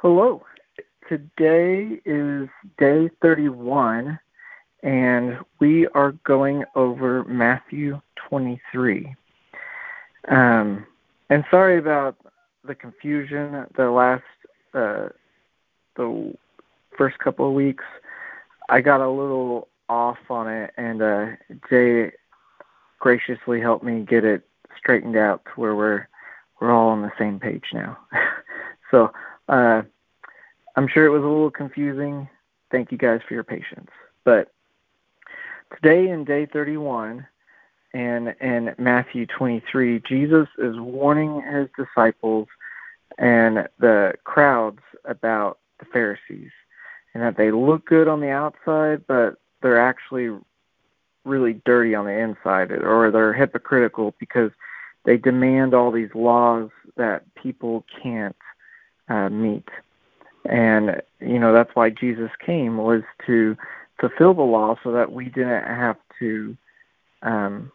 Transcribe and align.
Hello. 0.00 0.42
Today 1.08 2.02
is 2.04 2.50
day 2.76 3.08
31, 3.22 4.18
and 4.82 5.38
we 5.58 5.86
are 5.94 6.12
going 6.22 6.64
over 6.74 7.24
Matthew 7.24 7.98
23. 8.28 9.16
Um, 10.28 10.86
and 11.30 11.44
sorry 11.50 11.78
about 11.78 12.18
the 12.66 12.74
confusion 12.74 13.64
the 13.74 13.90
last 13.90 14.22
uh, 14.74 15.08
the 15.96 16.34
first 16.98 17.18
couple 17.18 17.48
of 17.48 17.54
weeks. 17.54 17.84
I 18.68 18.82
got 18.82 19.00
a 19.00 19.08
little 19.08 19.66
off 19.88 20.18
on 20.28 20.46
it, 20.46 20.74
and 20.76 21.00
uh, 21.00 21.26
Jay 21.70 22.12
graciously 22.98 23.62
helped 23.62 23.82
me 23.82 24.04
get 24.06 24.26
it 24.26 24.46
straightened 24.76 25.16
out 25.16 25.42
to 25.46 25.50
where 25.58 25.74
we're 25.74 26.06
we're 26.60 26.70
all 26.70 26.90
on 26.90 27.00
the 27.00 27.12
same 27.18 27.40
page 27.40 27.64
now. 27.72 27.96
so 28.90 29.10
uh, 29.48 29.82
I'm 30.76 30.88
sure 30.88 31.06
it 31.06 31.10
was 31.10 31.22
a 31.22 31.26
little 31.26 31.50
confusing. 31.50 32.28
Thank 32.70 32.92
you 32.92 32.98
guys 32.98 33.20
for 33.26 33.34
your 33.34 33.44
patience. 33.44 33.90
But 34.24 34.52
today 35.74 36.08
in 36.08 36.24
day 36.24 36.46
31 36.46 37.26
and 37.94 38.34
in 38.40 38.74
Matthew 38.78 39.26
23, 39.26 40.00
Jesus 40.00 40.48
is 40.58 40.78
warning 40.78 41.42
his 41.42 41.68
disciples 41.76 42.48
and 43.18 43.68
the 43.78 44.14
crowds 44.24 44.80
about 45.04 45.58
the 45.78 45.86
Pharisees 45.86 46.50
and 47.14 47.22
that 47.22 47.36
they 47.36 47.50
look 47.50 47.86
good 47.86 48.08
on 48.08 48.20
the 48.20 48.30
outside, 48.30 49.06
but 49.06 49.36
they're 49.62 49.80
actually 49.80 50.36
really 51.24 51.54
dirty 51.64 51.94
on 51.94 52.04
the 52.04 52.12
inside 52.12 52.70
or 52.70 53.10
they're 53.10 53.32
hypocritical 53.32 54.14
because 54.18 54.50
they 55.04 55.16
demand 55.16 55.72
all 55.72 55.90
these 55.90 56.14
laws 56.14 56.70
that 56.96 57.22
people 57.34 57.84
can't 58.02 58.36
uh, 59.08 59.28
meet. 59.28 59.68
And 60.44 61.02
you 61.20 61.38
know 61.38 61.52
that's 61.52 61.74
why 61.74 61.90
Jesus 61.90 62.30
came 62.44 62.76
was 62.76 63.02
to 63.26 63.56
fulfill 63.98 64.34
the 64.34 64.42
law 64.42 64.76
so 64.82 64.92
that 64.92 65.12
we 65.12 65.26
didn't 65.26 65.64
have 65.64 65.96
to 66.18 66.56
um, 67.22 67.72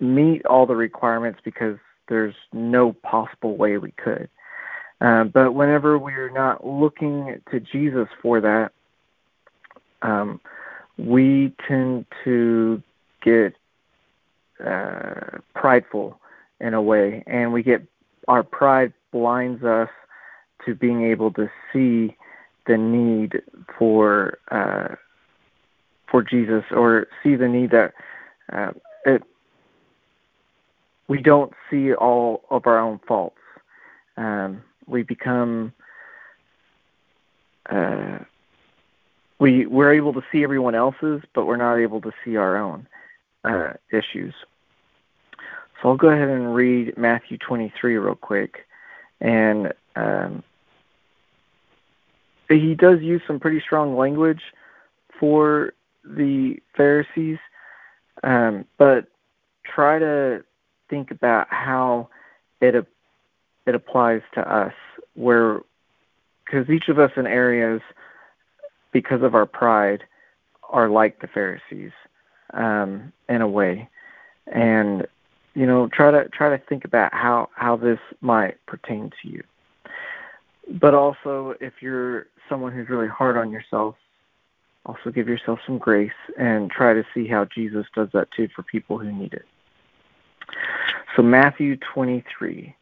meet 0.00 0.44
all 0.46 0.66
the 0.66 0.76
requirements 0.76 1.40
because 1.44 1.78
there's 2.08 2.34
no 2.52 2.92
possible 2.92 3.56
way 3.56 3.78
we 3.78 3.92
could. 3.92 4.28
Uh, 5.00 5.24
but 5.24 5.52
whenever 5.52 5.98
we're 5.98 6.30
not 6.30 6.66
looking 6.66 7.40
to 7.50 7.60
Jesus 7.60 8.08
for 8.20 8.40
that, 8.40 8.72
um, 10.02 10.40
we 10.98 11.54
tend 11.66 12.04
to 12.24 12.82
get 13.22 13.54
uh, 14.64 15.38
prideful 15.54 16.20
in 16.60 16.74
a 16.74 16.82
way, 16.82 17.22
and 17.26 17.52
we 17.52 17.62
get 17.62 17.82
our 18.30 18.44
pride 18.44 18.92
blinds 19.10 19.64
us 19.64 19.88
to 20.64 20.74
being 20.76 21.02
able 21.02 21.32
to 21.32 21.50
see 21.72 22.16
the 22.66 22.78
need 22.78 23.42
for 23.76 24.38
uh, 24.52 24.94
for 26.08 26.22
Jesus, 26.22 26.62
or 26.70 27.08
see 27.22 27.34
the 27.34 27.48
need 27.48 27.72
that 27.72 27.92
uh, 28.52 28.70
it 29.04 29.22
we 31.08 31.20
don't 31.20 31.52
see 31.68 31.92
all 31.92 32.44
of 32.50 32.68
our 32.68 32.78
own 32.78 33.00
faults. 33.06 33.40
Um, 34.16 34.62
we 34.86 35.02
become 35.02 35.72
uh, 37.68 38.18
we 39.40 39.66
we're 39.66 39.92
able 39.92 40.12
to 40.12 40.22
see 40.30 40.44
everyone 40.44 40.76
else's, 40.76 41.20
but 41.34 41.46
we're 41.46 41.56
not 41.56 41.78
able 41.78 42.00
to 42.02 42.12
see 42.24 42.36
our 42.36 42.56
own 42.56 42.86
uh, 43.42 43.72
issues. 43.90 44.34
So 45.80 45.88
I'll 45.88 45.96
go 45.96 46.08
ahead 46.08 46.28
and 46.28 46.54
read 46.54 46.96
Matthew 46.98 47.38
23 47.38 47.96
real 47.96 48.14
quick, 48.14 48.66
and 49.20 49.72
um, 49.96 50.42
he 52.48 52.74
does 52.74 53.00
use 53.00 53.22
some 53.26 53.40
pretty 53.40 53.60
strong 53.60 53.96
language 53.96 54.42
for 55.18 55.72
the 56.04 56.58
Pharisees, 56.76 57.38
um, 58.22 58.64
but 58.76 59.06
try 59.64 59.98
to 59.98 60.44
think 60.88 61.10
about 61.10 61.46
how 61.50 62.08
it 62.60 62.74
it 63.66 63.74
applies 63.74 64.22
to 64.34 64.40
us, 64.40 64.74
where 65.14 65.60
because 66.44 66.68
each 66.68 66.88
of 66.88 66.98
us 66.98 67.12
in 67.16 67.26
areas 67.26 67.80
because 68.92 69.22
of 69.22 69.34
our 69.34 69.46
pride 69.46 70.02
are 70.68 70.88
like 70.88 71.20
the 71.20 71.28
Pharisees 71.28 71.92
um, 72.52 73.12
in 73.28 73.40
a 73.40 73.48
way, 73.48 73.88
and 74.46 75.06
you 75.54 75.66
know 75.66 75.88
try 75.88 76.10
to 76.10 76.28
try 76.28 76.56
to 76.56 76.62
think 76.66 76.84
about 76.84 77.12
how 77.12 77.48
how 77.54 77.76
this 77.76 77.98
might 78.20 78.64
pertain 78.66 79.10
to 79.22 79.28
you. 79.28 79.42
But 80.80 80.94
also, 80.94 81.54
if 81.60 81.74
you're 81.80 82.26
someone 82.48 82.72
who's 82.72 82.88
really 82.88 83.08
hard 83.08 83.36
on 83.36 83.50
yourself, 83.50 83.96
also 84.86 85.10
give 85.10 85.28
yourself 85.28 85.58
some 85.66 85.78
grace 85.78 86.12
and 86.38 86.70
try 86.70 86.94
to 86.94 87.04
see 87.12 87.26
how 87.26 87.44
Jesus 87.44 87.86
does 87.94 88.08
that 88.12 88.28
too 88.36 88.48
for 88.54 88.62
people 88.62 88.98
who 88.98 89.10
need 89.10 89.32
it. 89.32 89.46
So 91.16 91.22
Matthew 91.22 91.76
23. 91.94 92.74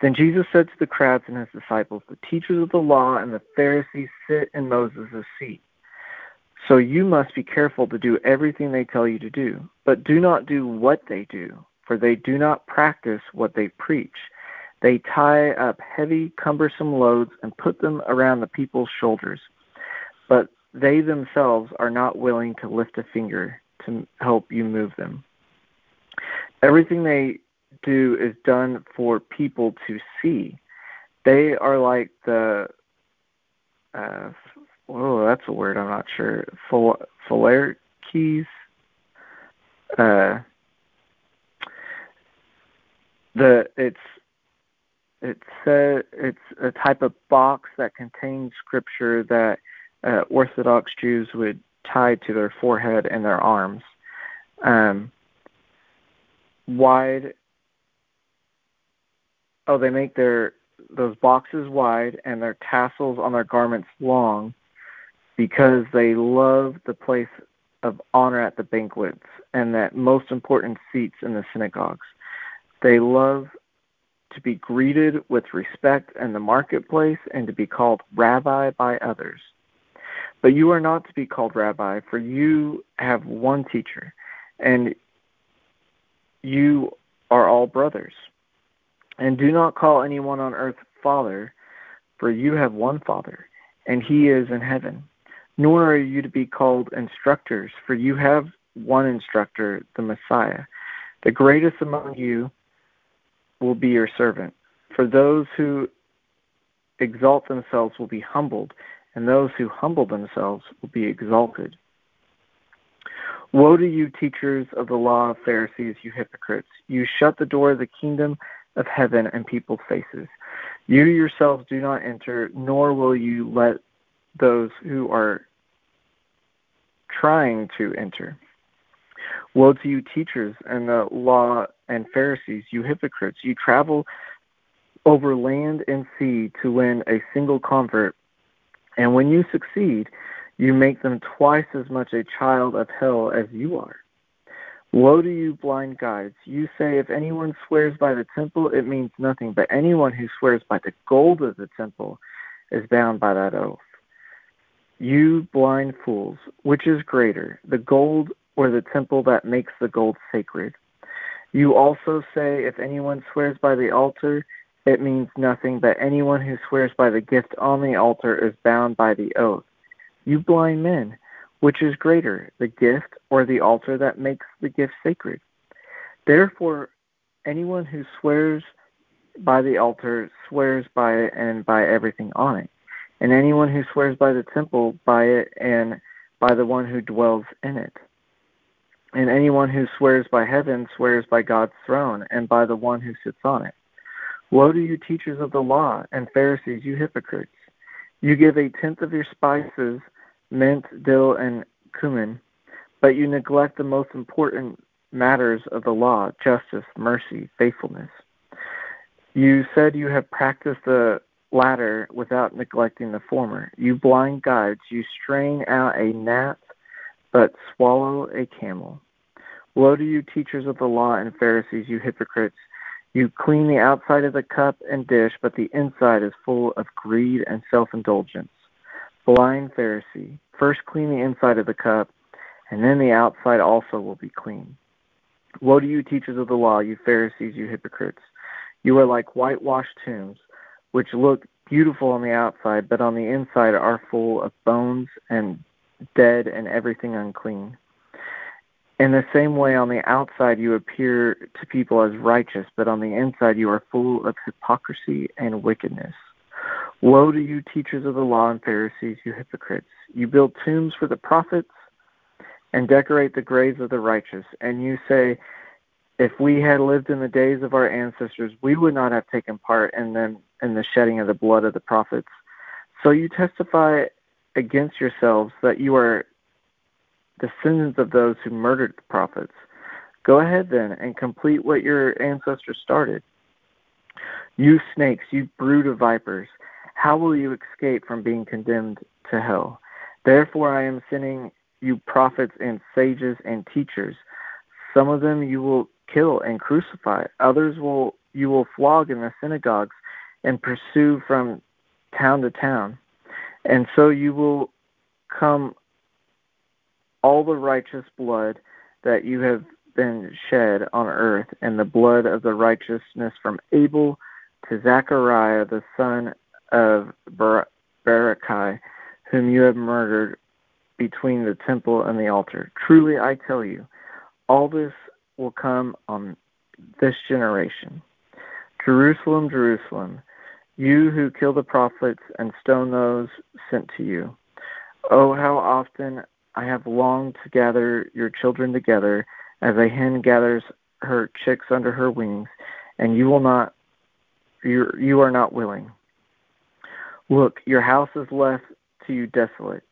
Then 0.00 0.14
Jesus 0.14 0.46
said 0.50 0.66
to 0.68 0.72
the 0.78 0.86
crowds 0.86 1.24
and 1.26 1.36
his 1.36 1.48
disciples, 1.52 2.02
The 2.08 2.16
teachers 2.28 2.62
of 2.62 2.70
the 2.70 2.78
law 2.78 3.18
and 3.18 3.32
the 3.32 3.42
Pharisees 3.54 4.08
sit 4.28 4.50
in 4.54 4.68
Moses' 4.68 5.24
seat. 5.38 5.60
So 6.68 6.76
you 6.76 7.04
must 7.04 7.34
be 7.34 7.42
careful 7.42 7.86
to 7.88 7.98
do 7.98 8.18
everything 8.24 8.72
they 8.72 8.84
tell 8.84 9.06
you 9.06 9.18
to 9.18 9.30
do, 9.30 9.68
but 9.84 10.04
do 10.04 10.20
not 10.20 10.46
do 10.46 10.66
what 10.66 11.02
they 11.08 11.26
do, 11.30 11.64
for 11.90 11.96
they 11.96 12.14
do 12.14 12.38
not 12.38 12.68
practice 12.68 13.20
what 13.32 13.52
they 13.52 13.66
preach. 13.66 14.14
They 14.80 14.98
tie 14.98 15.50
up 15.54 15.80
heavy, 15.80 16.30
cumbersome 16.40 16.92
loads 16.92 17.32
and 17.42 17.56
put 17.56 17.80
them 17.80 18.00
around 18.06 18.38
the 18.38 18.46
people's 18.46 18.88
shoulders, 19.00 19.40
but 20.28 20.50
they 20.72 21.00
themselves 21.00 21.72
are 21.80 21.90
not 21.90 22.16
willing 22.16 22.54
to 22.60 22.68
lift 22.68 22.96
a 22.96 23.04
finger 23.12 23.60
to 23.86 24.06
help 24.20 24.52
you 24.52 24.62
move 24.62 24.92
them. 24.98 25.24
Everything 26.62 27.02
they 27.02 27.40
do 27.82 28.16
is 28.20 28.36
done 28.44 28.84
for 28.94 29.18
people 29.18 29.74
to 29.88 29.98
see. 30.22 30.60
They 31.24 31.56
are 31.56 31.80
like 31.80 32.10
the 32.24 32.68
uh, 33.94 34.30
oh, 34.88 35.26
that's 35.26 35.42
a 35.48 35.52
word 35.52 35.76
I'm 35.76 35.88
not 35.88 36.06
sure. 36.16 36.44
keys. 38.12 38.46
Uh, 39.98 40.38
the 43.40 43.64
it's 43.76 43.96
it's 45.22 45.40
a, 45.66 46.02
it's 46.12 46.38
a 46.62 46.70
type 46.72 47.02
of 47.02 47.12
box 47.28 47.70
that 47.76 47.94
contains 47.94 48.52
scripture 48.64 49.22
that 49.24 49.58
uh, 50.02 50.22
Orthodox 50.30 50.92
Jews 50.98 51.28
would 51.34 51.60
tie 51.90 52.14
to 52.14 52.32
their 52.32 52.52
forehead 52.60 53.06
and 53.06 53.24
their 53.24 53.40
arms. 53.40 53.82
Um, 54.62 55.10
wide 56.66 57.34
oh, 59.66 59.78
they 59.78 59.90
make 59.90 60.14
their 60.14 60.52
those 60.90 61.16
boxes 61.16 61.68
wide 61.68 62.20
and 62.24 62.42
their 62.42 62.56
tassels 62.68 63.18
on 63.18 63.32
their 63.32 63.44
garments 63.44 63.88
long 64.00 64.54
because 65.36 65.84
they 65.92 66.14
love 66.14 66.76
the 66.86 66.94
place 66.94 67.28
of 67.82 68.00
honor 68.12 68.40
at 68.40 68.56
the 68.56 68.62
banquets 68.62 69.24
and 69.54 69.74
that 69.74 69.94
most 69.96 70.30
important 70.30 70.78
seats 70.92 71.16
in 71.22 71.34
the 71.34 71.44
synagogues. 71.52 72.06
They 72.82 72.98
love 72.98 73.48
to 74.34 74.40
be 74.40 74.54
greeted 74.54 75.22
with 75.28 75.52
respect 75.52 76.16
in 76.16 76.32
the 76.32 76.40
marketplace 76.40 77.18
and 77.32 77.46
to 77.46 77.52
be 77.52 77.66
called 77.66 78.00
rabbi 78.14 78.70
by 78.70 78.96
others. 78.98 79.40
But 80.42 80.54
you 80.54 80.70
are 80.70 80.80
not 80.80 81.06
to 81.06 81.12
be 81.14 81.26
called 81.26 81.54
rabbi, 81.54 82.00
for 82.08 82.18
you 82.18 82.84
have 82.96 83.26
one 83.26 83.64
teacher, 83.64 84.14
and 84.58 84.94
you 86.42 86.92
are 87.30 87.48
all 87.48 87.66
brothers. 87.66 88.14
And 89.18 89.36
do 89.36 89.52
not 89.52 89.74
call 89.74 90.02
anyone 90.02 90.40
on 90.40 90.54
earth 90.54 90.76
Father, 91.02 91.52
for 92.18 92.30
you 92.30 92.54
have 92.54 92.72
one 92.72 93.00
Father, 93.00 93.46
and 93.86 94.02
he 94.02 94.28
is 94.28 94.48
in 94.50 94.60
heaven. 94.60 95.02
Nor 95.58 95.92
are 95.92 95.96
you 95.98 96.22
to 96.22 96.28
be 96.28 96.46
called 96.46 96.88
instructors, 96.96 97.70
for 97.86 97.94
you 97.94 98.16
have 98.16 98.48
one 98.74 99.06
instructor, 99.06 99.84
the 99.96 100.02
Messiah. 100.02 100.64
The 101.22 101.30
greatest 101.30 101.76
among 101.82 102.16
you 102.16 102.50
will 103.60 103.74
be 103.74 103.88
your 103.88 104.08
servant. 104.16 104.54
For 104.94 105.06
those 105.06 105.46
who 105.56 105.88
exalt 106.98 107.48
themselves 107.48 107.98
will 107.98 108.06
be 108.06 108.20
humbled, 108.20 108.72
and 109.14 109.26
those 109.26 109.50
who 109.56 109.68
humble 109.68 110.06
themselves 110.06 110.64
will 110.80 110.88
be 110.90 111.04
exalted. 111.04 111.76
Woe 113.52 113.76
to 113.76 113.86
you, 113.86 114.10
teachers 114.20 114.66
of 114.76 114.86
the 114.86 114.94
law 114.94 115.30
of 115.30 115.36
Pharisees, 115.44 115.96
you 116.02 116.12
hypocrites! 116.12 116.68
You 116.86 117.04
shut 117.18 117.36
the 117.38 117.46
door 117.46 117.72
of 117.72 117.78
the 117.78 117.88
kingdom 118.00 118.38
of 118.76 118.86
heaven 118.86 119.28
in 119.32 119.44
people's 119.44 119.80
faces. 119.88 120.28
You 120.86 121.04
yourselves 121.04 121.64
do 121.68 121.80
not 121.80 122.04
enter, 122.04 122.50
nor 122.54 122.94
will 122.94 123.16
you 123.16 123.50
let 123.50 123.78
those 124.38 124.70
who 124.82 125.10
are 125.10 125.42
trying 127.10 127.68
to 127.78 127.92
enter. 127.98 128.38
Woe 129.54 129.72
to 129.72 129.88
you, 129.88 130.02
teachers 130.14 130.54
and 130.66 130.88
the 130.88 131.08
law 131.10 131.66
and 131.90 132.06
Pharisees, 132.14 132.64
you 132.70 132.82
hypocrites! 132.82 133.38
You 133.42 133.54
travel 133.54 134.06
over 135.04 135.34
land 135.34 135.84
and 135.88 136.06
sea 136.18 136.50
to 136.62 136.72
win 136.72 137.02
a 137.06 137.22
single 137.34 137.58
convert. 137.58 138.14
And 138.96 139.14
when 139.14 139.28
you 139.28 139.44
succeed, 139.50 140.08
you 140.56 140.72
make 140.72 141.02
them 141.02 141.20
twice 141.20 141.66
as 141.74 141.90
much 141.90 142.12
a 142.12 142.24
child 142.38 142.76
of 142.76 142.88
hell 142.98 143.32
as 143.32 143.46
you 143.52 143.78
are. 143.78 143.96
Woe 144.92 145.22
to 145.22 145.28
you, 145.28 145.54
blind 145.54 145.98
guides! 145.98 146.34
You 146.44 146.68
say, 146.76 146.98
if 146.98 147.10
anyone 147.10 147.56
swears 147.66 147.96
by 147.98 148.14
the 148.14 148.26
temple, 148.34 148.68
it 148.70 148.86
means 148.86 149.10
nothing, 149.18 149.52
but 149.52 149.66
anyone 149.70 150.12
who 150.12 150.28
swears 150.38 150.62
by 150.68 150.78
the 150.84 150.92
gold 151.06 151.42
of 151.42 151.56
the 151.56 151.68
temple 151.76 152.18
is 152.70 152.88
bound 152.88 153.20
by 153.20 153.34
that 153.34 153.54
oath. 153.54 153.78
You 154.98 155.46
blind 155.52 155.94
fools, 156.04 156.38
which 156.62 156.86
is 156.86 157.02
greater, 157.02 157.60
the 157.66 157.78
gold 157.78 158.32
or 158.56 158.70
the 158.70 158.82
temple 158.82 159.22
that 159.22 159.44
makes 159.44 159.72
the 159.80 159.88
gold 159.88 160.16
sacred? 160.30 160.74
You 161.52 161.74
also 161.74 162.22
say, 162.34 162.64
if 162.64 162.78
anyone 162.78 163.24
swears 163.32 163.58
by 163.60 163.74
the 163.74 163.90
altar, 163.90 164.46
it 164.86 165.00
means 165.00 165.28
nothing, 165.36 165.80
but 165.80 165.96
anyone 166.00 166.40
who 166.40 166.58
swears 166.68 166.92
by 166.96 167.10
the 167.10 167.20
gift 167.20 167.54
on 167.58 167.82
the 167.82 167.96
altar 167.96 168.36
is 168.36 168.54
bound 168.64 168.96
by 168.96 169.14
the 169.14 169.34
oath. 169.36 169.64
You 170.24 170.38
blind 170.38 170.82
men! 170.82 171.18
Which 171.60 171.82
is 171.82 171.94
greater, 171.96 172.50
the 172.58 172.68
gift 172.68 173.14
or 173.28 173.44
the 173.44 173.60
altar 173.60 173.98
that 173.98 174.18
makes 174.18 174.46
the 174.60 174.70
gift 174.70 174.94
sacred? 175.02 175.40
Therefore, 176.26 176.88
anyone 177.44 177.84
who 177.84 178.04
swears 178.18 178.62
by 179.38 179.60
the 179.60 179.76
altar 179.76 180.30
swears 180.48 180.86
by 180.94 181.16
it 181.16 181.34
and 181.36 181.64
by 181.64 181.86
everything 181.86 182.32
on 182.36 182.56
it. 182.58 182.70
And 183.20 183.32
anyone 183.32 183.70
who 183.70 183.84
swears 183.92 184.16
by 184.16 184.32
the 184.32 184.44
temple, 184.54 184.98
by 185.04 185.24
it 185.24 185.52
and 185.60 186.00
by 186.38 186.54
the 186.54 186.64
one 186.64 186.86
who 186.86 187.02
dwells 187.02 187.44
in 187.62 187.76
it. 187.76 187.92
And 189.12 189.28
anyone 189.28 189.70
who 189.70 189.86
swears 189.98 190.26
by 190.30 190.44
heaven 190.44 190.86
swears 190.96 191.24
by 191.28 191.42
God's 191.42 191.72
throne 191.84 192.26
and 192.30 192.48
by 192.48 192.64
the 192.64 192.76
one 192.76 193.00
who 193.00 193.14
sits 193.24 193.40
on 193.44 193.66
it. 193.66 193.74
Woe 194.50 194.72
to 194.72 194.78
you, 194.80 194.96
teachers 194.96 195.40
of 195.40 195.52
the 195.52 195.62
law 195.62 196.04
and 196.12 196.28
Pharisees, 196.32 196.84
you 196.84 196.96
hypocrites! 196.96 197.50
You 198.20 198.36
give 198.36 198.56
a 198.56 198.68
tenth 198.68 199.00
of 199.02 199.12
your 199.12 199.26
spices 199.30 200.00
mint, 200.50 200.84
dill, 201.02 201.34
and 201.34 201.64
cumin, 201.98 202.40
but 203.00 203.16
you 203.16 203.26
neglect 203.26 203.78
the 203.78 203.84
most 203.84 204.10
important 204.14 204.82
matters 205.12 205.62
of 205.72 205.84
the 205.84 205.92
law 205.92 206.30
justice, 206.42 206.84
mercy, 206.96 207.48
faithfulness. 207.58 208.10
You 209.34 209.64
said 209.74 209.94
you 209.94 210.08
have 210.08 210.30
practiced 210.30 210.80
the 210.84 211.20
latter 211.52 212.08
without 212.12 212.56
neglecting 212.56 213.12
the 213.12 213.20
former. 213.20 213.72
You 213.76 213.96
blind 213.96 214.42
guides, 214.42 214.80
you 214.88 215.04
strain 215.22 215.64
out 215.68 215.98
a 215.98 216.12
gnat, 216.12 216.58
but 217.32 217.54
swallow 217.74 218.28
a 218.30 218.46
camel. 218.46 219.00
Woe 219.74 219.96
to 219.96 220.04
you, 220.04 220.22
teachers 220.22 220.66
of 220.66 220.78
the 220.78 220.86
law 220.86 221.14
and 221.14 221.36
Pharisees, 221.36 221.88
you 221.88 221.98
hypocrites! 221.98 222.56
You 223.12 223.28
clean 223.28 223.66
the 223.66 223.78
outside 223.78 224.24
of 224.24 224.32
the 224.32 224.42
cup 224.42 224.76
and 224.90 225.06
dish, 225.06 225.32
but 225.40 225.56
the 225.56 225.68
inside 225.72 226.22
is 226.22 226.32
full 226.44 226.72
of 226.76 226.86
greed 226.94 227.44
and 227.46 227.62
self 227.70 227.88
indulgence. 227.92 228.52
Blind 229.24 229.72
Pharisee, 229.74 230.38
first 230.58 230.84
clean 230.86 231.10
the 231.10 231.22
inside 231.22 231.58
of 231.58 231.66
the 231.66 231.74
cup, 231.74 232.10
and 232.70 232.84
then 232.84 232.98
the 232.98 233.12
outside 233.12 233.60
also 233.60 234.00
will 234.00 234.14
be 234.14 234.28
clean. 234.28 234.76
Woe 235.60 235.80
to 235.80 235.86
you, 235.86 236.02
teachers 236.02 236.38
of 236.38 236.48
the 236.48 236.54
law, 236.54 236.78
you 236.78 236.96
Pharisees, 237.04 237.54
you 237.56 237.66
hypocrites! 237.66 238.22
You 238.82 238.98
are 238.98 239.06
like 239.06 239.34
whitewashed 239.34 239.98
tombs, 240.04 240.38
which 240.92 241.12
look 241.12 241.46
beautiful 241.68 242.08
on 242.10 242.22
the 242.22 242.32
outside, 242.32 242.88
but 242.88 243.00
on 243.00 243.14
the 243.14 243.26
inside 243.26 243.74
are 243.74 244.00
full 244.10 244.42
of 244.42 244.52
bones 244.64 245.08
and 245.28 245.62
dead 246.14 246.46
and 246.46 246.68
everything 246.68 247.14
unclean. 247.14 247.76
In 248.98 249.12
the 249.12 249.24
same 249.32 249.56
way, 249.56 249.74
on 249.76 249.88
the 249.88 250.06
outside 250.08 250.58
you 250.58 250.74
appear 250.74 251.34
to 251.58 251.66
people 251.66 252.02
as 252.02 252.14
righteous, 252.16 252.66
but 252.76 252.86
on 252.86 253.00
the 253.00 253.14
inside 253.14 253.56
you 253.56 253.70
are 253.70 253.82
full 253.90 254.26
of 254.26 254.36
hypocrisy 254.44 255.28
and 255.38 255.62
wickedness. 255.62 256.14
Woe 257.00 257.32
to 257.32 257.40
you, 257.40 257.62
teachers 257.62 258.04
of 258.04 258.14
the 258.14 258.20
law 258.20 258.50
and 258.50 258.62
Pharisees, 258.62 259.16
you 259.24 259.32
hypocrites! 259.32 259.86
You 260.12 260.26
build 260.26 260.54
tombs 260.64 260.92
for 260.98 261.06
the 261.06 261.16
prophets 261.16 261.70
and 262.74 262.86
decorate 262.86 263.34
the 263.34 263.42
graves 263.42 263.80
of 263.80 263.88
the 263.88 263.98
righteous, 263.98 264.44
and 264.60 264.82
you 264.82 264.98
say, 265.08 265.38
if 266.18 266.38
we 266.38 266.60
had 266.60 266.80
lived 266.80 267.08
in 267.08 267.20
the 267.20 267.28
days 267.28 267.62
of 267.62 267.72
our 267.72 267.88
ancestors, 267.88 268.52
we 268.60 268.76
would 268.76 268.92
not 268.92 269.12
have 269.12 269.26
taken 269.28 269.56
part 269.56 269.94
in 269.96 270.12
them 270.12 270.38
in 270.60 270.74
the 270.74 270.84
shedding 270.94 271.18
of 271.18 271.26
the 271.26 271.32
blood 271.32 271.64
of 271.64 271.72
the 271.72 271.80
prophets. 271.80 272.28
So 273.02 273.10
you 273.10 273.30
testify 273.30 274.04
against 274.56 275.00
yourselves 275.00 275.52
that 275.62 275.80
you 275.80 275.94
are 275.96 276.26
descendants 277.40 277.98
of 277.98 278.10
those 278.10 278.36
who 278.44 278.50
murdered 278.50 278.94
the 278.96 279.02
prophets. 279.08 279.52
Go 280.24 280.40
ahead 280.40 280.68
then 280.70 280.92
and 280.92 281.16
complete 281.16 281.64
what 281.64 281.82
your 281.82 282.20
ancestors 282.22 282.78
started. 282.82 283.22
You 284.56 284.80
snakes, 284.94 285.24
you 285.30 285.48
brood 285.58 285.86
of 285.86 285.98
vipers, 285.98 286.48
how 286.94 287.16
will 287.16 287.34
you 287.34 287.56
escape 287.56 288.06
from 288.06 288.22
being 288.22 288.44
condemned 288.44 288.98
to 289.30 289.40
hell? 289.40 289.80
Therefore, 290.24 290.76
I 290.76 290.84
am 290.84 291.00
sending 291.08 291.50
you 291.80 291.96
prophets 292.06 292.52
and 292.60 292.80
sages 292.94 293.38
and 293.44 293.66
teachers. 293.72 294.16
Some 294.92 295.08
of 295.08 295.22
them 295.22 295.42
you 295.42 295.62
will 295.62 295.88
kill 296.12 296.40
and 296.40 296.60
crucify. 296.60 297.24
Others 297.38 297.78
will 297.78 298.16
you 298.32 298.50
will 298.50 298.66
flog 298.76 299.10
in 299.10 299.20
the 299.20 299.32
synagogues 299.40 299.96
and 300.44 300.60
pursue 300.60 301.22
from 301.26 301.62
town 302.16 302.42
to 302.42 302.50
town. 302.50 302.98
And 303.64 303.86
so 303.94 304.08
you 304.08 304.34
will 304.34 304.70
come 305.28 305.74
all 307.22 307.44
the 307.44 307.56
righteous 307.56 308.04
blood 308.16 308.58
that 309.04 309.24
you 309.24 309.40
have 309.40 309.64
been 309.94 310.36
shed 310.48 310.82
on 310.92 311.06
earth, 311.06 311.48
and 311.60 311.78
the 311.78 311.84
blood 311.84 312.24
of 312.26 312.42
the 312.42 312.54
righteousness 312.54 313.32
from 313.42 313.58
Abel 313.72 314.18
to 314.68 314.80
Zechariah 314.82 315.64
the 315.64 315.82
son 315.96 316.32
of 316.72 317.12
Bar- 317.32 317.68
Barachiah, 318.06 318.78
whom 319.30 319.50
you 319.50 319.62
have 319.62 319.76
murdered 319.76 320.38
between 320.96 321.44
the 321.44 321.56
temple 321.66 322.02
and 322.04 322.18
the 322.18 322.28
altar. 322.28 322.70
Truly 322.86 323.18
I 323.18 323.36
tell 323.46 323.64
you, 323.64 323.86
all 324.48 324.68
this 324.68 324.92
will 325.36 325.50
come 325.50 325.96
on 326.08 326.36
this 327.00 327.14
generation. 327.28 328.02
Jerusalem, 328.84 329.50
Jerusalem, 329.50 330.20
you 330.80 331.10
who 331.10 331.30
kill 331.30 331.52
the 331.52 331.62
prophets 331.62 332.22
and 332.38 332.52
stone 332.58 332.90
those 332.90 333.28
sent 333.70 333.90
to 333.98 334.02
you. 334.02 334.34
Oh, 335.10 335.34
how 335.34 335.58
often 335.58 336.22
I 336.54 336.64
have 336.64 336.86
longed 336.86 337.36
to 337.44 337.50
gather 337.50 338.10
your 338.14 338.30
children 338.30 338.72
together 338.72 339.26
as 339.60 339.76
a 339.76 339.88
hen 339.88 340.22
gathers 340.22 340.62
her 341.02 341.30
chicks 341.44 341.66
under 341.70 341.92
her 341.92 342.10
wings, 342.10 342.48
and 342.98 343.14
you 343.14 343.28
will 343.28 343.40
not 343.40 343.74
you 344.64 344.90
you 344.98 345.20
are 345.20 345.30
not 345.30 345.52
willing. 345.52 345.90
Look, 347.28 347.60
your 347.66 347.82
house 347.82 348.10
is 348.16 348.26
left 348.30 348.64
to 349.06 349.12
you 349.12 349.26
desolate. 349.26 349.82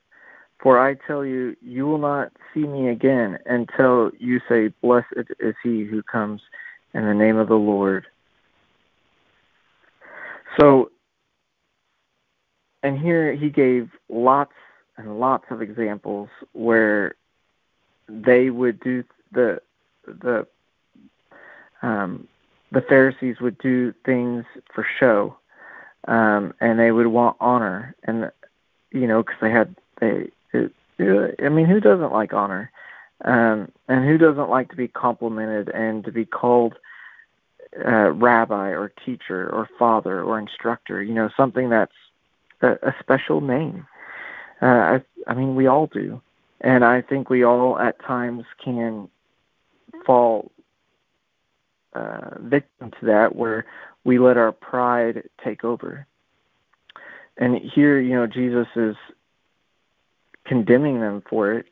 For 0.61 0.79
I 0.81 0.95
tell 1.07 1.25
you, 1.25 1.55
you 1.63 1.87
will 1.87 1.99
not 1.99 2.33
see 2.53 2.67
me 2.67 2.89
again 2.89 3.39
until 3.47 4.11
you 4.19 4.41
say, 4.49 4.69
Blessed 4.83 5.31
is 5.39 5.55
he 5.63 5.85
who 5.85 6.03
comes 6.03 6.41
in 6.95 7.05
the 7.05 7.15
name 7.15 7.37
of 7.37 7.49
the 7.49 7.55
Lord. 7.55 8.07
So, 10.59 10.91
and 12.83 12.99
here 12.99 13.35
he 13.35 13.51
gave 13.51 13.91
lots 14.09 14.53
and 14.97 15.21
lots 15.21 15.45
of 15.51 15.63
examples 15.63 16.29
where 16.53 17.15
they 18.09 18.51
would 18.51 18.81
do 18.81 19.05
the 19.33 19.61
the 20.07 20.47
um, 21.83 22.27
the 22.73 22.81
Pharisees 22.81 23.41
would 23.41 23.59
do 23.59 23.95
things 24.05 24.45
for 24.75 24.87
show, 24.99 25.37
um, 26.07 26.53
and 26.61 26.79
they 26.79 26.91
would 26.91 27.07
want 27.07 27.37
honor, 27.41 27.95
and 28.05 28.31
you 28.91 29.07
know 29.07 29.23
because 29.23 29.41
they 29.41 29.51
had 29.51 29.77
they 30.01 30.31
it, 30.53 30.73
it, 30.99 31.41
I 31.45 31.49
mean 31.49 31.67
who 31.67 31.81
doesn't 31.81 32.13
like 32.13 32.33
honor, 32.33 32.71
um, 33.25 33.71
and 33.89 34.05
who 34.05 34.19
doesn't 34.19 34.51
like 34.51 34.71
to 34.71 34.77
be 34.77 34.89
complimented 34.89 35.69
and 35.69 36.05
to 36.05 36.13
be 36.13 36.25
called 36.25 36.75
uh, 37.85 38.11
rabbi 38.13 38.69
or 38.69 38.93
teacher 39.05 39.49
or 39.51 39.69
father 39.79 40.23
or 40.23 40.39
instructor, 40.39 41.03
you 41.03 41.15
know 41.15 41.31
something 41.37 41.71
that's 41.71 41.93
a, 42.63 42.73
a 42.83 42.95
special 43.01 43.41
name. 43.41 43.87
Uh, 44.61 44.67
I, 44.67 45.03
I 45.27 45.35
mean, 45.35 45.55
we 45.55 45.67
all 45.67 45.87
do, 45.87 46.21
and 46.61 46.85
I 46.85 47.03
think 47.03 47.31
we 47.31 47.45
all 47.45 47.79
at 47.79 48.03
times 48.05 48.45
can 48.63 49.09
fall 50.05 50.51
uh, 51.93 52.39
victim 52.41 52.91
to 53.01 53.07
that, 53.07 53.37
where 53.37 53.67
we 54.05 54.19
let 54.19 54.37
our 54.37 54.53
pride 54.53 55.29
take 55.45 55.65
over. 55.65 56.07
And 57.37 57.57
here, 57.57 58.01
you 58.01 58.15
know, 58.15 58.27
Jesus 58.27 58.67
is 58.75 58.97
condemning 60.45 61.01
them 61.01 61.23
for 61.29 61.53
it 61.53 61.67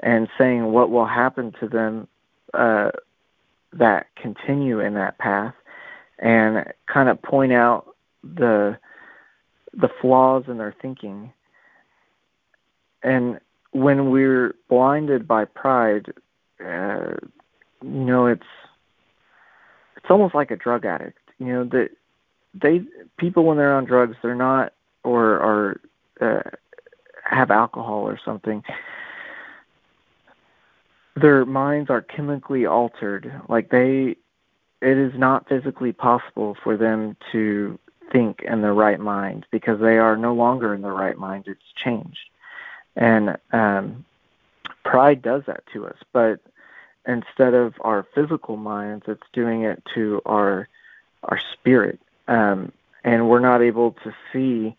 and 0.00 0.28
saying 0.38 0.64
what 0.64 0.90
will 0.90 1.06
happen 1.06 1.52
to 1.60 1.68
them 1.68 2.06
uh, 2.54 2.90
that 3.72 4.06
continue 4.16 4.80
in 4.80 4.94
that 4.94 5.18
path, 5.18 5.54
and 6.18 6.64
kind 6.86 7.08
of 7.08 7.20
point 7.22 7.52
out 7.52 7.94
the 8.22 8.78
the 9.74 9.88
flaws 10.00 10.44
in 10.48 10.58
their 10.58 10.74
thinking 10.80 11.32
and 13.02 13.40
when 13.72 14.10
we're 14.10 14.54
blinded 14.68 15.28
by 15.28 15.44
pride, 15.44 16.12
uh, 16.64 17.14
you 17.82 18.04
know, 18.04 18.26
it's 18.26 18.42
it's 19.96 20.10
almost 20.10 20.34
like 20.34 20.50
a 20.50 20.56
drug 20.56 20.84
addict. 20.84 21.18
You 21.38 21.46
know 21.46 21.64
that 21.64 21.90
they 22.54 22.82
people 23.18 23.44
when 23.44 23.56
they're 23.56 23.74
on 23.74 23.84
drugs, 23.84 24.16
they're 24.22 24.34
not 24.34 24.72
or 25.04 25.34
are 25.40 25.80
uh, 26.20 26.50
have 27.24 27.50
alcohol 27.50 28.00
or 28.08 28.18
something. 28.24 28.62
Their 31.20 31.44
minds 31.44 31.90
are 31.90 32.02
chemically 32.02 32.66
altered. 32.66 33.32
Like 33.48 33.70
they, 33.70 34.16
it 34.80 34.98
is 34.98 35.12
not 35.16 35.48
physically 35.48 35.92
possible 35.92 36.56
for 36.62 36.76
them 36.76 37.16
to 37.32 37.78
think 38.12 38.42
in 38.42 38.62
the 38.62 38.72
right 38.72 39.00
mind 39.00 39.46
because 39.50 39.80
they 39.80 39.98
are 39.98 40.16
no 40.16 40.34
longer 40.34 40.74
in 40.74 40.82
the 40.82 40.90
right 40.90 41.16
mind. 41.16 41.44
It's 41.46 41.60
changed, 41.76 42.30
and 42.96 43.36
um, 43.52 44.04
pride 44.84 45.22
does 45.22 45.42
that 45.46 45.64
to 45.72 45.86
us. 45.86 45.96
But 46.12 46.40
instead 47.06 47.54
of 47.54 47.74
our 47.80 48.06
physical 48.14 48.56
minds, 48.56 49.04
it's 49.08 49.26
doing 49.32 49.62
it 49.62 49.82
to 49.94 50.22
our 50.26 50.68
our 51.24 51.40
spirit, 51.52 52.00
um, 52.28 52.72
and 53.04 53.28
we're 53.28 53.40
not 53.40 53.62
able 53.62 53.92
to 54.04 54.14
see 54.32 54.76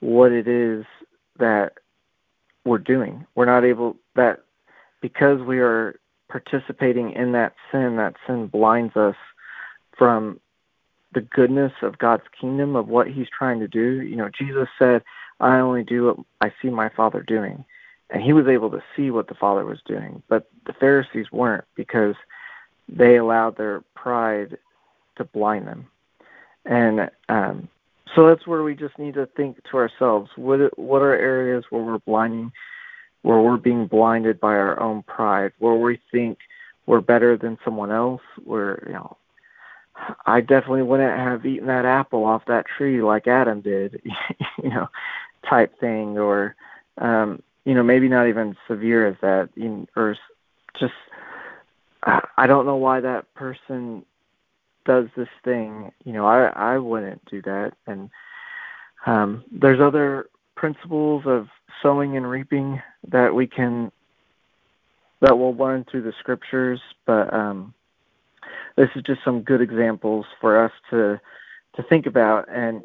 what 0.00 0.32
it 0.32 0.48
is 0.48 0.84
that 1.38 1.74
we're 2.64 2.78
doing. 2.78 3.26
We're 3.34 3.46
not 3.46 3.64
able 3.64 3.96
that 4.14 4.42
because 5.02 5.42
we 5.42 5.58
are 5.58 6.00
participating 6.30 7.12
in 7.12 7.32
that 7.32 7.54
sin. 7.70 7.96
That 7.96 8.16
sin 8.26 8.46
blinds 8.46 8.96
us 8.96 9.16
from 9.98 10.40
the 11.12 11.20
goodness 11.20 11.72
of 11.82 11.98
God's 11.98 12.22
kingdom 12.40 12.74
of 12.74 12.88
what 12.88 13.08
He's 13.08 13.28
trying 13.28 13.60
to 13.60 13.68
do. 13.68 14.00
You 14.00 14.16
know, 14.16 14.30
Jesus 14.30 14.68
said, 14.78 15.02
"I 15.40 15.58
only 15.58 15.84
do 15.84 16.06
what 16.06 16.16
I 16.40 16.52
see 16.62 16.70
my 16.70 16.88
Father 16.88 17.22
doing." 17.22 17.66
and 18.12 18.22
he 18.22 18.32
was 18.32 18.46
able 18.46 18.70
to 18.70 18.82
see 18.94 19.10
what 19.10 19.26
the 19.26 19.34
father 19.34 19.64
was 19.64 19.80
doing 19.86 20.22
but 20.28 20.48
the 20.66 20.72
pharisees 20.74 21.32
weren't 21.32 21.64
because 21.74 22.14
they 22.88 23.16
allowed 23.16 23.56
their 23.56 23.82
pride 23.94 24.56
to 25.16 25.24
blind 25.24 25.66
them 25.66 25.86
and 26.64 27.10
um 27.28 27.68
so 28.14 28.26
that's 28.26 28.46
where 28.46 28.62
we 28.62 28.74
just 28.74 28.98
need 28.98 29.14
to 29.14 29.26
think 29.26 29.56
to 29.64 29.76
ourselves 29.76 30.30
what 30.36 30.78
what 30.78 31.02
are 31.02 31.16
areas 31.16 31.64
where 31.70 31.82
we're 31.82 31.98
blinding 31.98 32.52
where 33.22 33.40
we're 33.40 33.56
being 33.56 33.86
blinded 33.86 34.40
by 34.40 34.54
our 34.54 34.80
own 34.80 35.02
pride 35.04 35.52
where 35.58 35.74
we 35.74 35.98
think 36.10 36.38
we're 36.86 37.00
better 37.00 37.36
than 37.36 37.58
someone 37.64 37.90
else 37.90 38.22
where 38.44 38.82
you 38.86 38.92
know 38.92 39.16
I 40.26 40.40
definitely 40.40 40.82
wouldn't 40.82 41.16
have 41.16 41.46
eaten 41.46 41.66
that 41.66 41.84
apple 41.84 42.24
off 42.24 42.44
that 42.46 42.66
tree 42.66 43.02
like 43.02 43.26
Adam 43.26 43.60
did, 43.60 44.02
you 44.62 44.70
know, 44.70 44.88
type 45.48 45.78
thing, 45.78 46.18
or 46.18 46.56
um, 46.98 47.42
you 47.64 47.74
know, 47.74 47.82
maybe 47.82 48.08
not 48.08 48.28
even 48.28 48.56
severe 48.66 49.06
as 49.06 49.16
that, 49.20 49.50
or 49.96 50.16
just 50.78 50.94
I 52.04 52.46
don't 52.46 52.66
know 52.66 52.76
why 52.76 53.00
that 53.00 53.32
person 53.34 54.04
does 54.84 55.06
this 55.16 55.28
thing. 55.44 55.92
You 56.04 56.12
know, 56.12 56.26
I 56.26 56.46
I 56.46 56.78
wouldn't 56.78 57.24
do 57.26 57.42
that. 57.42 57.74
And 57.86 58.10
um, 59.06 59.44
there's 59.52 59.80
other 59.80 60.26
principles 60.62 61.24
of 61.26 61.48
sowing 61.82 62.16
and 62.16 62.30
reaping 62.30 62.80
that 63.08 63.34
we 63.34 63.48
can 63.48 63.90
that 65.20 65.36
we'll 65.36 65.56
learn 65.56 65.84
through 65.90 66.02
the 66.02 66.12
scriptures, 66.20 66.80
but 67.04 67.34
um, 67.34 67.74
this 68.76 68.88
is 68.94 69.02
just 69.02 69.18
some 69.24 69.42
good 69.42 69.60
examples 69.60 70.24
for 70.40 70.64
us 70.64 70.70
to 70.88 71.20
to 71.74 71.82
think 71.88 72.06
about 72.06 72.48
and 72.48 72.84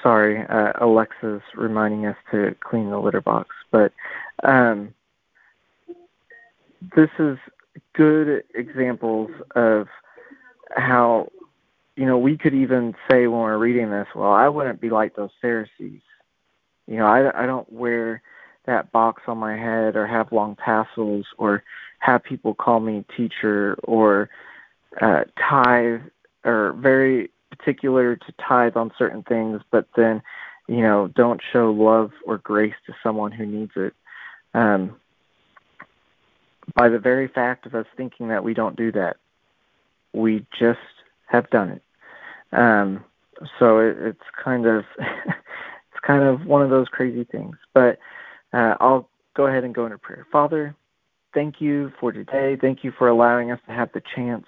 Sorry, 0.00 0.46
uh, 0.46 0.72
Alexa's 0.80 1.42
reminding 1.56 2.06
us 2.06 2.16
to 2.30 2.54
clean 2.60 2.90
the 2.90 2.98
litter 3.00 3.22
box. 3.22 3.48
But 3.72 3.90
um, 4.44 4.94
this 6.94 7.10
is 7.18 7.38
good 7.94 8.44
examples 8.54 9.30
of 9.56 9.88
how, 10.76 11.28
you 11.96 12.06
know, 12.06 12.18
we 12.18 12.36
could 12.36 12.54
even 12.54 12.94
say 13.08 13.26
when 13.26 13.40
we're 13.40 13.58
reading 13.58 13.90
this, 13.90 14.08
well, 14.14 14.32
I 14.32 14.48
wouldn't 14.48 14.80
be 14.80 14.90
like 14.90 15.14
those 15.14 15.30
Pharisees. 15.40 16.02
You 16.86 16.96
know, 16.96 17.06
I, 17.06 17.44
I 17.44 17.46
don't 17.46 17.70
wear 17.72 18.22
that 18.66 18.92
box 18.92 19.22
on 19.26 19.38
my 19.38 19.56
head 19.56 19.96
or 19.96 20.06
have 20.06 20.32
long 20.32 20.56
tassels 20.56 21.26
or 21.38 21.62
have 21.98 22.22
people 22.24 22.54
call 22.54 22.80
me 22.80 23.04
teacher 23.16 23.76
or 23.84 24.28
uh, 25.00 25.24
tithe 25.38 26.02
or 26.44 26.72
very 26.72 27.30
particular 27.50 28.16
to 28.16 28.34
tithe 28.46 28.76
on 28.76 28.90
certain 28.98 29.22
things, 29.22 29.60
but 29.70 29.86
then, 29.96 30.22
you 30.66 30.82
know, 30.82 31.08
don't 31.14 31.40
show 31.52 31.70
love 31.70 32.10
or 32.26 32.38
grace 32.38 32.74
to 32.86 32.94
someone 33.02 33.32
who 33.32 33.46
needs 33.46 33.72
it. 33.76 33.94
Um, 34.52 34.96
by 36.74 36.88
the 36.88 36.98
very 36.98 37.28
fact 37.28 37.66
of 37.66 37.74
us 37.74 37.86
thinking 37.96 38.28
that 38.28 38.44
we 38.44 38.54
don't 38.54 38.76
do 38.76 38.90
that, 38.92 39.16
we 40.12 40.46
just 40.58 40.78
have 41.26 41.48
done 41.50 41.70
it. 41.70 41.82
Um, 42.52 43.04
so 43.58 43.78
it, 43.78 43.96
it's 43.98 44.20
kind 44.42 44.66
of 44.66 44.84
it's 44.98 46.00
kind 46.06 46.22
of 46.22 46.46
one 46.46 46.62
of 46.62 46.70
those 46.70 46.88
crazy 46.88 47.24
things. 47.24 47.56
But 47.72 47.98
uh, 48.52 48.74
I'll 48.80 49.08
go 49.34 49.46
ahead 49.46 49.64
and 49.64 49.74
go 49.74 49.84
into 49.86 49.98
prayer. 49.98 50.26
Father, 50.30 50.74
thank 51.32 51.60
you 51.60 51.92
for 51.98 52.12
today. 52.12 52.56
Thank 52.60 52.84
you 52.84 52.92
for 52.96 53.08
allowing 53.08 53.50
us 53.50 53.60
to 53.66 53.72
have 53.72 53.90
the 53.92 54.02
chance 54.14 54.46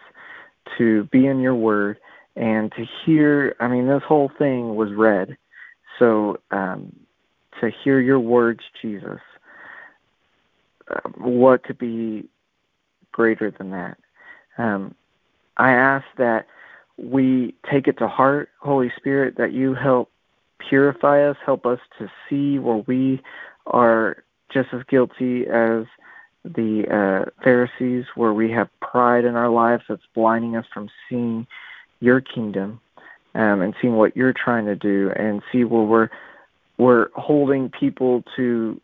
to 0.79 1.05
be 1.05 1.27
in 1.27 1.41
your 1.41 1.55
word 1.55 1.99
and 2.37 2.71
to 2.73 2.85
hear 3.05 3.57
i 3.61 3.69
mean 3.69 3.87
this 3.87 4.03
whole 4.07 4.31
thing 4.39 4.75
was 4.77 4.93
read 4.93 5.37
so 5.99 6.39
um, 6.51 6.95
to 7.61 7.71
hear 7.83 7.99
your 8.01 8.21
words 8.21 8.61
jesus 8.81 9.21
uh, 10.91 11.09
what 11.17 11.63
could 11.63 11.79
be 11.79 12.29
greater 13.13 13.51
than 13.51 13.71
that 13.71 13.97
um, 14.59 14.95
i 15.57 15.73
ask 15.73 16.05
that 16.19 16.47
we 16.99 17.55
take 17.71 17.87
it 17.89 17.99
to 17.99 18.09
heart 18.09 18.49
holy 18.61 18.93
spirit 18.97 19.37
that 19.37 19.53
you 19.53 19.75
help 19.75 20.11
purify 20.59 21.23
us 21.29 21.37
help 21.45 21.67
us 21.67 21.79
to 21.99 22.11
see 22.29 22.59
where 22.59 22.83
we 22.87 23.21
are 23.67 24.25
just 24.53 24.69
as 24.73 24.83
guilty 24.89 25.47
as 25.47 25.85
the 26.45 26.85
uh, 26.89 27.31
Pharisees, 27.43 28.05
where 28.15 28.33
we 28.33 28.51
have 28.53 28.69
pride 28.81 29.25
in 29.25 29.35
our 29.35 29.49
lives 29.49 29.83
that's 29.89 30.03
blinding 30.15 30.57
us 30.57 30.65
from 30.73 30.89
seeing 31.09 31.47
your 32.01 32.21
kingdom 32.21 32.81
um, 33.35 33.61
and 33.61 33.75
seeing 33.81 33.95
what 33.95 34.17
you're 34.17 34.33
trying 34.33 34.67
to 34.67 34.77
do 34.77 35.11
and 35.17 35.43
see 35.53 35.65
where 35.65 35.83
we're 35.83 36.09
we're 36.79 37.09
holding 37.15 37.71
people 37.71 38.23
to 38.37 38.81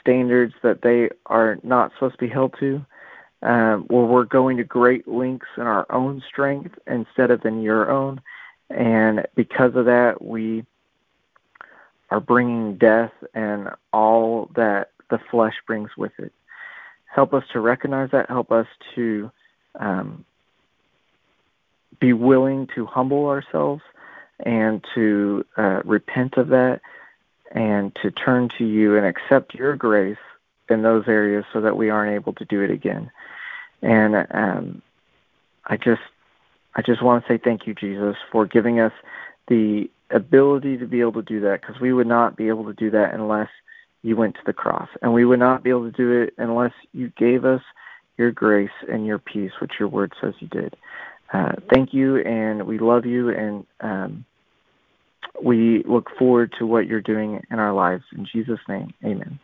standards 0.00 0.54
that 0.62 0.80
they 0.82 1.10
are 1.26 1.58
not 1.62 1.92
supposed 1.92 2.14
to 2.14 2.26
be 2.26 2.28
held 2.28 2.54
to, 2.58 2.84
um, 3.44 3.82
where 3.88 4.04
we're 4.04 4.24
going 4.24 4.56
to 4.56 4.64
great 4.64 5.06
lengths 5.06 5.46
in 5.56 5.62
our 5.62 5.86
own 5.90 6.22
strength 6.28 6.74
instead 6.86 7.30
of 7.30 7.44
in 7.44 7.62
your 7.62 7.90
own, 7.90 8.20
and 8.70 9.26
because 9.34 9.76
of 9.76 9.84
that, 9.84 10.22
we 10.22 10.64
are 12.10 12.20
bringing 12.20 12.76
death 12.76 13.12
and 13.34 13.68
all 13.92 14.50
that 14.56 14.90
the 15.10 15.18
flesh 15.30 15.54
brings 15.66 15.90
with 15.96 16.12
it. 16.18 16.32
Help 17.06 17.34
us 17.34 17.44
to 17.52 17.60
recognize 17.60 18.10
that. 18.10 18.28
Help 18.28 18.50
us 18.50 18.66
to 18.94 19.30
um, 19.78 20.24
be 22.00 22.12
willing 22.12 22.66
to 22.74 22.86
humble 22.86 23.26
ourselves 23.26 23.82
and 24.40 24.84
to 24.94 25.44
uh, 25.56 25.80
repent 25.84 26.36
of 26.36 26.48
that 26.48 26.80
and 27.52 27.94
to 28.02 28.10
turn 28.10 28.48
to 28.58 28.64
you 28.64 28.96
and 28.96 29.06
accept 29.06 29.54
your 29.54 29.76
grace 29.76 30.16
in 30.68 30.82
those 30.82 31.04
areas 31.06 31.44
so 31.52 31.60
that 31.60 31.76
we 31.76 31.90
aren't 31.90 32.14
able 32.14 32.32
to 32.32 32.44
do 32.46 32.62
it 32.62 32.70
again. 32.70 33.10
And 33.84 34.26
um, 34.30 34.82
I 35.66 35.76
just 35.76 36.00
I 36.74 36.82
just 36.82 37.02
want 37.02 37.24
to 37.24 37.32
say 37.32 37.38
thank 37.42 37.66
you, 37.66 37.74
Jesus, 37.74 38.16
for 38.32 38.46
giving 38.46 38.80
us 38.80 38.92
the 39.48 39.90
ability 40.10 40.78
to 40.78 40.86
be 40.86 41.00
able 41.00 41.12
to 41.12 41.22
do 41.22 41.40
that 41.40 41.60
because 41.60 41.80
we 41.80 41.92
would 41.92 42.06
not 42.06 42.36
be 42.36 42.48
able 42.48 42.64
to 42.64 42.72
do 42.72 42.90
that 42.90 43.14
unless 43.14 43.48
you 44.02 44.16
went 44.16 44.34
to 44.36 44.40
the 44.46 44.52
cross. 44.52 44.88
And 45.02 45.12
we 45.12 45.24
would 45.24 45.38
not 45.38 45.62
be 45.62 45.70
able 45.70 45.90
to 45.90 45.96
do 45.96 46.22
it 46.22 46.34
unless 46.38 46.72
you 46.92 47.12
gave 47.16 47.44
us 47.44 47.62
your 48.16 48.30
grace 48.30 48.70
and 48.90 49.06
your 49.06 49.18
peace, 49.18 49.52
which 49.60 49.72
your 49.78 49.88
word 49.88 50.12
says 50.20 50.34
you 50.40 50.48
did. 50.48 50.74
Uh, 51.32 51.52
thank 51.72 51.92
you, 51.92 52.18
and 52.18 52.66
we 52.66 52.78
love 52.78 53.04
you, 53.04 53.30
and 53.30 53.66
um, 53.80 54.24
we 55.42 55.82
look 55.84 56.08
forward 56.18 56.54
to 56.58 56.66
what 56.66 56.86
you're 56.86 57.00
doing 57.00 57.42
in 57.50 57.58
our 57.58 57.72
lives. 57.72 58.04
In 58.16 58.26
Jesus' 58.30 58.60
name, 58.68 58.94
amen. 59.04 59.38